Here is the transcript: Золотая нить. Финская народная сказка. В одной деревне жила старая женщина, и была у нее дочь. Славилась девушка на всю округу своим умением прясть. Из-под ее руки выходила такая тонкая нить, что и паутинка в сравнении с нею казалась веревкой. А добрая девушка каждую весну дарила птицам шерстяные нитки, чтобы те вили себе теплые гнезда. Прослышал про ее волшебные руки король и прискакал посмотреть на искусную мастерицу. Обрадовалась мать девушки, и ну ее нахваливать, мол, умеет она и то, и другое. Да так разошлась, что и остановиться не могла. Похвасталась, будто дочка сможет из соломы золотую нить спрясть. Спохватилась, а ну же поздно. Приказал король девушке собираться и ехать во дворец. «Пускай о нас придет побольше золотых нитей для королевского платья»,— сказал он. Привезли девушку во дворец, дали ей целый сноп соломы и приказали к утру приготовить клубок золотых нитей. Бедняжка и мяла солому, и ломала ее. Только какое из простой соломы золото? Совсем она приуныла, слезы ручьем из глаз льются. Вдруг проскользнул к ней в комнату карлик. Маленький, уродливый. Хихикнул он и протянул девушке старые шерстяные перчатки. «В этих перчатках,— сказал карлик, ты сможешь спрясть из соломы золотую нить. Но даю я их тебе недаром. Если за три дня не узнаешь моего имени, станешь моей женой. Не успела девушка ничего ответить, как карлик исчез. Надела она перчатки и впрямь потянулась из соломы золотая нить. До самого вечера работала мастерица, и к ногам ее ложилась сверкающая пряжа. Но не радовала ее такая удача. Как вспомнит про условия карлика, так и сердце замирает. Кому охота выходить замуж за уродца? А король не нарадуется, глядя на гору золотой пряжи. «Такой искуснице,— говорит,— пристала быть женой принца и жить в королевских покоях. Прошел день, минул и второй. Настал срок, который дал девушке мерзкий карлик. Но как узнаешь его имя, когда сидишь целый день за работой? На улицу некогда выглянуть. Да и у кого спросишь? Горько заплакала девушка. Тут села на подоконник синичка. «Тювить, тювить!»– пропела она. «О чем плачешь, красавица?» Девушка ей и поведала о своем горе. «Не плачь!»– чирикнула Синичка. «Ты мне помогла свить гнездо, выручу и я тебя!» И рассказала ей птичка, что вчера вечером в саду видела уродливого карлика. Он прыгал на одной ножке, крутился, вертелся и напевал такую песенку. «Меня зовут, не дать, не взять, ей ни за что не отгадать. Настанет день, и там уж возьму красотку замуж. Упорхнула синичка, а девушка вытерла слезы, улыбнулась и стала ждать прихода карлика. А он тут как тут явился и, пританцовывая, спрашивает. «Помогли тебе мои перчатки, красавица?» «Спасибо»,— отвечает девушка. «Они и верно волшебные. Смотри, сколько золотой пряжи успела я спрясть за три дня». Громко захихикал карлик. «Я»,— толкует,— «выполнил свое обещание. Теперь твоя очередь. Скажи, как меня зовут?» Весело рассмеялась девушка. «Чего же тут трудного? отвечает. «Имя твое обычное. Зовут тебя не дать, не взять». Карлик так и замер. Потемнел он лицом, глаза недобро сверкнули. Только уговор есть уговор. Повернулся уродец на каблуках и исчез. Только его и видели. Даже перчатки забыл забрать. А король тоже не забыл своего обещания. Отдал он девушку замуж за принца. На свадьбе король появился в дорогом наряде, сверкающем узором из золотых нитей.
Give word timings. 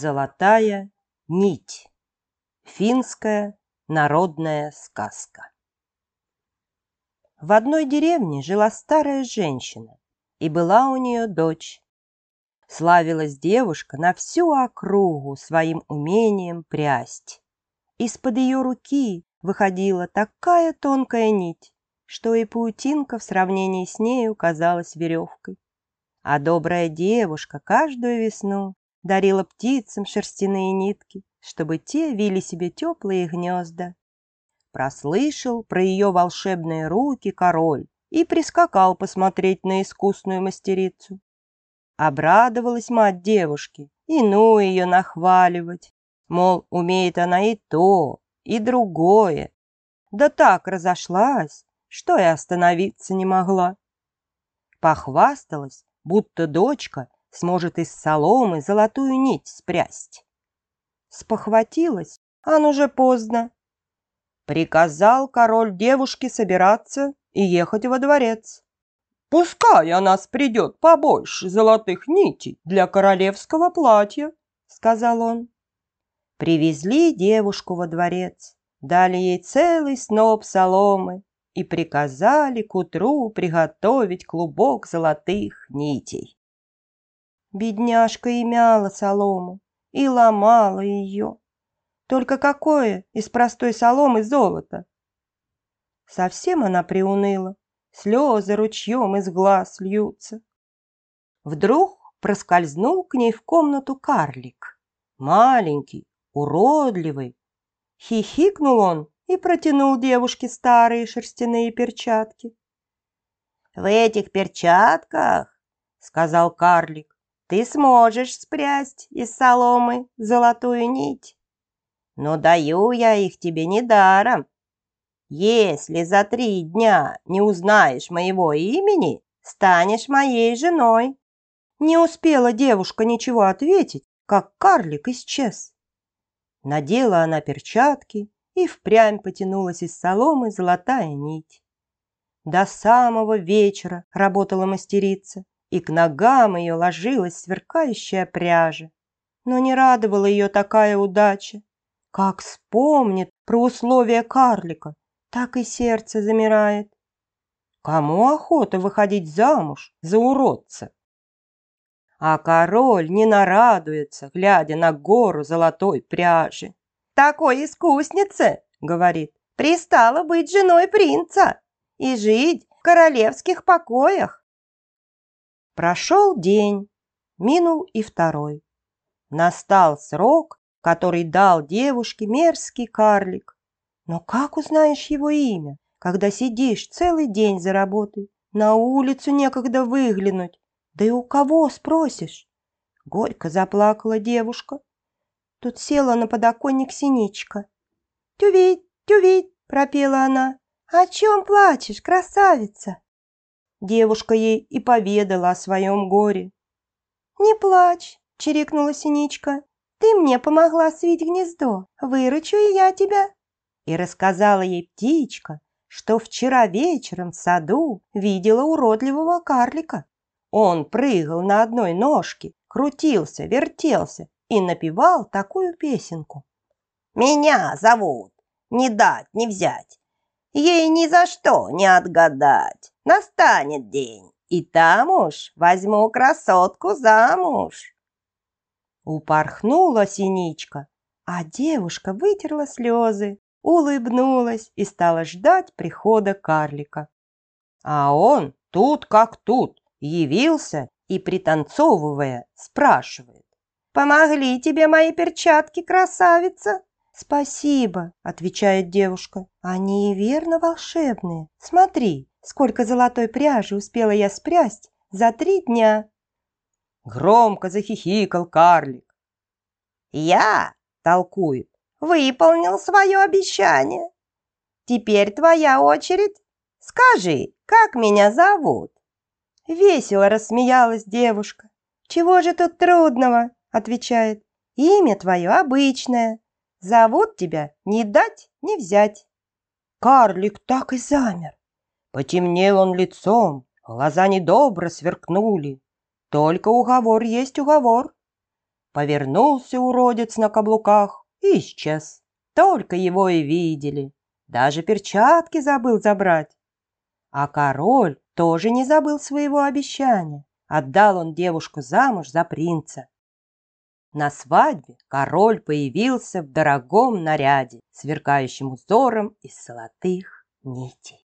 Золотая 0.00 0.90
нить. 1.26 1.88
Финская 2.62 3.58
народная 3.88 4.70
сказка. 4.70 5.50
В 7.40 7.52
одной 7.52 7.84
деревне 7.84 8.40
жила 8.40 8.70
старая 8.70 9.24
женщина, 9.24 9.98
и 10.38 10.48
была 10.48 10.88
у 10.90 10.96
нее 10.96 11.26
дочь. 11.26 11.79
Славилась 12.72 13.36
девушка 13.36 13.96
на 13.96 14.14
всю 14.14 14.52
округу 14.52 15.34
своим 15.34 15.82
умением 15.88 16.62
прясть. 16.62 17.42
Из-под 17.98 18.36
ее 18.36 18.62
руки 18.62 19.24
выходила 19.42 20.06
такая 20.06 20.72
тонкая 20.72 21.32
нить, 21.32 21.74
что 22.06 22.32
и 22.32 22.44
паутинка 22.44 23.18
в 23.18 23.24
сравнении 23.24 23.86
с 23.86 23.98
нею 23.98 24.36
казалась 24.36 24.94
веревкой. 24.94 25.58
А 26.22 26.38
добрая 26.38 26.88
девушка 26.88 27.58
каждую 27.58 28.24
весну 28.24 28.76
дарила 29.02 29.42
птицам 29.42 30.04
шерстяные 30.04 30.72
нитки, 30.72 31.24
чтобы 31.40 31.78
те 31.78 32.14
вили 32.14 32.38
себе 32.38 32.70
теплые 32.70 33.26
гнезда. 33.26 33.96
Прослышал 34.70 35.64
про 35.64 35.82
ее 35.82 36.12
волшебные 36.12 36.86
руки 36.86 37.32
король 37.32 37.88
и 38.10 38.24
прискакал 38.24 38.94
посмотреть 38.94 39.64
на 39.64 39.82
искусную 39.82 40.40
мастерицу. 40.40 41.18
Обрадовалась 42.02 42.88
мать 42.88 43.20
девушки, 43.20 43.90
и 44.06 44.22
ну 44.22 44.58
ее 44.58 44.86
нахваливать, 44.86 45.92
мол, 46.28 46.66
умеет 46.70 47.18
она 47.18 47.44
и 47.44 47.56
то, 47.68 48.20
и 48.42 48.58
другое. 48.58 49.52
Да 50.10 50.30
так 50.30 50.66
разошлась, 50.66 51.66
что 51.88 52.16
и 52.16 52.22
остановиться 52.22 53.12
не 53.12 53.26
могла. 53.26 53.76
Похвасталась, 54.80 55.84
будто 56.02 56.46
дочка 56.46 57.10
сможет 57.28 57.78
из 57.78 57.92
соломы 57.94 58.62
золотую 58.62 59.20
нить 59.20 59.46
спрясть. 59.46 60.24
Спохватилась, 61.10 62.18
а 62.40 62.60
ну 62.60 62.72
же 62.72 62.88
поздно. 62.88 63.50
Приказал 64.46 65.28
король 65.28 65.76
девушке 65.76 66.30
собираться 66.30 67.12
и 67.32 67.42
ехать 67.42 67.84
во 67.84 67.98
дворец. 67.98 68.64
«Пускай 69.30 69.92
о 69.92 70.00
нас 70.00 70.26
придет 70.26 70.80
побольше 70.80 71.48
золотых 71.48 72.08
нитей 72.08 72.58
для 72.64 72.88
королевского 72.88 73.70
платья»,— 73.70 74.32
сказал 74.66 75.22
он. 75.22 75.48
Привезли 76.36 77.14
девушку 77.14 77.76
во 77.76 77.86
дворец, 77.86 78.56
дали 78.80 79.16
ей 79.16 79.40
целый 79.40 79.96
сноп 79.96 80.42
соломы 80.42 81.22
и 81.54 81.62
приказали 81.62 82.62
к 82.62 82.74
утру 82.74 83.30
приготовить 83.30 84.26
клубок 84.26 84.88
золотых 84.88 85.66
нитей. 85.68 86.36
Бедняжка 87.52 88.30
и 88.30 88.42
мяла 88.42 88.88
солому, 88.88 89.60
и 89.92 90.08
ломала 90.08 90.80
ее. 90.80 91.36
Только 92.08 92.36
какое 92.36 93.04
из 93.12 93.28
простой 93.28 93.74
соломы 93.74 94.24
золото? 94.24 94.86
Совсем 96.06 96.64
она 96.64 96.82
приуныла, 96.82 97.54
слезы 97.92 98.56
ручьем 98.56 99.16
из 99.16 99.28
глаз 99.28 99.80
льются. 99.80 100.40
Вдруг 101.44 102.14
проскользнул 102.20 103.04
к 103.04 103.14
ней 103.14 103.32
в 103.32 103.42
комнату 103.42 103.96
карлик. 103.96 104.78
Маленький, 105.18 106.06
уродливый. 106.32 107.36
Хихикнул 107.98 108.78
он 108.78 109.08
и 109.26 109.36
протянул 109.36 109.98
девушке 109.98 110.48
старые 110.48 111.06
шерстяные 111.06 111.70
перчатки. 111.70 112.56
«В 113.74 113.88
этих 113.88 114.32
перчатках,— 114.32 115.58
сказал 115.98 116.50
карлик, 116.50 117.16
ты 117.50 117.64
сможешь 117.64 118.38
спрясть 118.38 119.08
из 119.10 119.34
соломы 119.34 120.06
золотую 120.16 120.88
нить. 120.88 121.36
Но 122.14 122.36
даю 122.36 122.92
я 122.92 123.14
их 123.14 123.40
тебе 123.40 123.66
недаром. 123.66 124.46
Если 125.32 126.02
за 126.02 126.24
три 126.24 126.62
дня 126.62 127.20
не 127.24 127.40
узнаешь 127.40 128.10
моего 128.10 128.52
имени, 128.52 129.22
станешь 129.42 130.08
моей 130.08 130.56
женой. 130.56 131.16
Не 131.78 131.98
успела 131.98 132.52
девушка 132.52 133.04
ничего 133.04 133.42
ответить, 133.42 134.10
как 134.26 134.58
карлик 134.58 135.06
исчез. 135.06 135.72
Надела 136.64 137.22
она 137.22 137.40
перчатки 137.40 138.28
и 138.56 138.66
впрямь 138.66 139.20
потянулась 139.20 139.84
из 139.84 139.96
соломы 139.96 140.50
золотая 140.50 141.14
нить. 141.14 141.62
До 142.44 142.66
самого 142.66 143.38
вечера 143.38 144.02
работала 144.12 144.66
мастерица, 144.66 145.44
и 145.70 145.78
к 145.78 145.90
ногам 145.90 146.56
ее 146.56 146.74
ложилась 146.74 147.38
сверкающая 147.38 148.26
пряжа. 148.26 148.90
Но 149.44 149.60
не 149.60 149.76
радовала 149.76 150.26
ее 150.26 150.48
такая 150.48 150.96
удача. 150.96 151.62
Как 152.10 152.40
вспомнит 152.40 153.30
про 153.44 153.62
условия 153.62 154.24
карлика, 154.24 154.96
так 155.30 155.56
и 155.56 155.64
сердце 155.64 156.22
замирает. 156.22 156.92
Кому 157.82 158.28
охота 158.28 158.78
выходить 158.78 159.32
замуж 159.32 159.94
за 160.02 160.18
уродца? 160.18 160.90
А 162.18 162.36
король 162.36 163.08
не 163.08 163.24
нарадуется, 163.24 164.30
глядя 164.34 164.76
на 164.76 164.92
гору 164.92 165.42
золотой 165.42 166.02
пряжи. 166.02 166.74
«Такой 167.14 167.64
искуснице,— 167.64 168.62
говорит,— 168.80 169.34
пристала 169.56 170.22
быть 170.22 170.50
женой 170.50 170.86
принца 170.86 171.60
и 171.96 172.16
жить 172.16 172.66
в 172.70 172.82
королевских 172.82 173.64
покоях. 173.64 174.44
Прошел 175.74 176.36
день, 176.36 176.88
минул 177.38 177.82
и 177.84 178.02
второй. 178.02 178.62
Настал 179.30 179.96
срок, 179.96 180.60
который 180.82 181.24
дал 181.24 181.66
девушке 181.66 182.26
мерзкий 182.26 182.86
карлик. 182.86 183.56
Но 184.10 184.18
как 184.18 184.56
узнаешь 184.56 185.06
его 185.06 185.30
имя, 185.30 185.76
когда 186.00 186.32
сидишь 186.32 186.88
целый 186.88 187.28
день 187.28 187.60
за 187.60 187.72
работой? 187.72 188.28
На 188.52 188.74
улицу 188.74 189.30
некогда 189.30 189.84
выглянуть. 189.84 190.58
Да 190.94 191.04
и 191.04 191.10
у 191.10 191.22
кого 191.22 191.68
спросишь? 191.68 192.48
Горько 193.04 193.50
заплакала 193.50 194.18
девушка. 194.18 194.80
Тут 195.60 195.78
села 195.78 196.16
на 196.16 196.26
подоконник 196.26 196.90
синичка. 196.90 197.66
«Тювить, 198.36 198.82
тювить!»– 199.04 199.54
пропела 199.68 200.24
она. 200.24 200.58
«О 200.88 201.06
чем 201.06 201.44
плачешь, 201.44 202.02
красавица?» 202.02 202.96
Девушка 203.80 204.34
ей 204.34 204.58
и 204.58 204.80
поведала 204.80 205.50
о 205.50 205.54
своем 205.54 206.08
горе. 206.08 206.50
«Не 207.38 207.54
плачь!»– 207.54 208.18
чирикнула 208.38 208.92
Синичка. 208.92 209.62
«Ты 209.98 210.14
мне 210.16 210.40
помогла 210.40 210.90
свить 210.90 211.20
гнездо, 211.20 211.86
выручу 212.02 212.56
и 212.56 212.74
я 212.74 212.90
тебя!» 212.90 213.32
И 213.90 213.96
рассказала 213.96 214.60
ей 214.60 214.88
птичка, 214.94 215.60
что 215.88 216.20
вчера 216.20 216.68
вечером 216.68 217.32
в 217.32 217.34
саду 217.34 218.04
видела 218.14 218.62
уродливого 218.62 219.40
карлика. 219.40 220.04
Он 220.52 220.84
прыгал 220.84 221.42
на 221.42 221.64
одной 221.64 221.92
ножке, 221.92 222.52
крутился, 222.68 223.46
вертелся 223.46 224.28
и 224.48 224.60
напевал 224.60 225.24
такую 225.24 225.76
песенку. 225.76 226.44
«Меня 227.16 227.74
зовут, 227.80 228.32
не 228.70 228.90
дать, 228.90 229.26
не 229.32 229.48
взять, 229.48 229.98
ей 230.52 230.88
ни 230.88 231.08
за 231.08 231.26
что 231.26 231.68
не 231.70 231.86
отгадать. 231.86 232.92
Настанет 233.04 233.90
день, 233.90 234.30
и 234.46 234.64
там 234.64 235.10
уж 235.10 235.52
возьму 235.56 236.08
красотку 236.10 236.94
замуж. 236.94 237.96
Упорхнула 239.02 240.06
синичка, 240.06 240.86
а 241.24 241.42
девушка 241.42 242.12
вытерла 242.12 242.68
слезы, 242.68 243.40
улыбнулась 243.62 244.72
и 244.76 244.84
стала 244.84 245.24
ждать 245.24 245.74
прихода 245.74 246.34
карлика. 246.34 247.08
А 247.82 248.14
он 248.14 248.54
тут 248.70 249.06
как 249.06 249.36
тут 249.36 249.82
явился 250.00 250.88
и, 251.08 251.18
пританцовывая, 251.18 252.46
спрашивает. 252.54 253.44
«Помогли 253.92 254.60
тебе 254.60 254.86
мои 254.86 255.12
перчатки, 255.12 255.82
красавица?» 255.82 256.82
«Спасибо»,— 257.12 258.12
отвечает 258.22 258.90
девушка. 258.90 259.46
«Они 259.60 260.12
и 260.12 260.14
верно 260.14 260.58
волшебные. 260.58 261.48
Смотри, 261.58 262.30
сколько 262.40 262.84
золотой 262.84 263.28
пряжи 263.28 263.74
успела 263.76 264.12
я 264.12 264.30
спрясть 264.30 264.90
за 265.10 265.32
три 265.32 265.62
дня». 265.62 266.08
Громко 267.04 267.68
захихикал 267.68 268.46
карлик. 268.46 269.14
«Я»,— 270.12 270.74
толкует,— 271.02 271.68
«выполнил 272.00 272.78
свое 272.78 273.18
обещание. 273.18 274.10
Теперь 274.86 275.32
твоя 275.32 275.80
очередь. 275.80 276.36
Скажи, 276.78 277.52
как 277.66 277.94
меня 277.94 278.32
зовут?» 278.32 278.92
Весело 279.68 280.28
рассмеялась 280.28 281.04
девушка. 281.04 281.68
«Чего 282.08 282.42
же 282.42 282.54
тут 282.54 282.78
трудного? 282.78 283.50
отвечает. 283.70 284.42
«Имя 284.76 285.16
твое 285.16 285.50
обычное. 285.50 286.40
Зовут 286.80 287.36
тебя 287.36 287.72
не 287.84 288.04
дать, 288.04 288.50
не 288.62 288.76
взять». 288.76 289.26
Карлик 290.00 290.58
так 290.66 290.92
и 290.92 290.98
замер. 290.98 291.52
Потемнел 292.12 292.78
он 292.78 292.94
лицом, 292.94 293.66
глаза 293.86 294.26
недобро 294.26 294.88
сверкнули. 294.88 295.80
Только 296.30 296.68
уговор 296.68 297.22
есть 297.22 297.58
уговор. 297.58 298.14
Повернулся 298.92 299.78
уродец 299.78 300.36
на 300.36 300.48
каблуках 300.48 301.19
и 301.40 301.58
исчез. 301.58 302.22
Только 302.54 302.96
его 302.96 303.28
и 303.28 303.42
видели. 303.42 304.12
Даже 304.48 304.82
перчатки 304.82 305.60
забыл 305.60 306.00
забрать. 306.00 306.56
А 307.30 307.46
король 307.46 308.18
тоже 308.34 308.70
не 308.70 308.84
забыл 308.84 309.20
своего 309.20 309.62
обещания. 309.62 310.44
Отдал 310.66 311.18
он 311.18 311.34
девушку 311.34 311.80
замуж 311.80 312.30
за 312.30 312.44
принца. 312.44 313.08
На 314.12 314.30
свадьбе 314.30 314.96
король 315.06 315.60
появился 315.60 316.42
в 316.42 316.50
дорогом 316.50 317.22
наряде, 317.22 317.80
сверкающем 317.92 318.72
узором 318.72 319.36
из 319.40 319.64
золотых 319.64 320.46
нитей. 320.64 321.24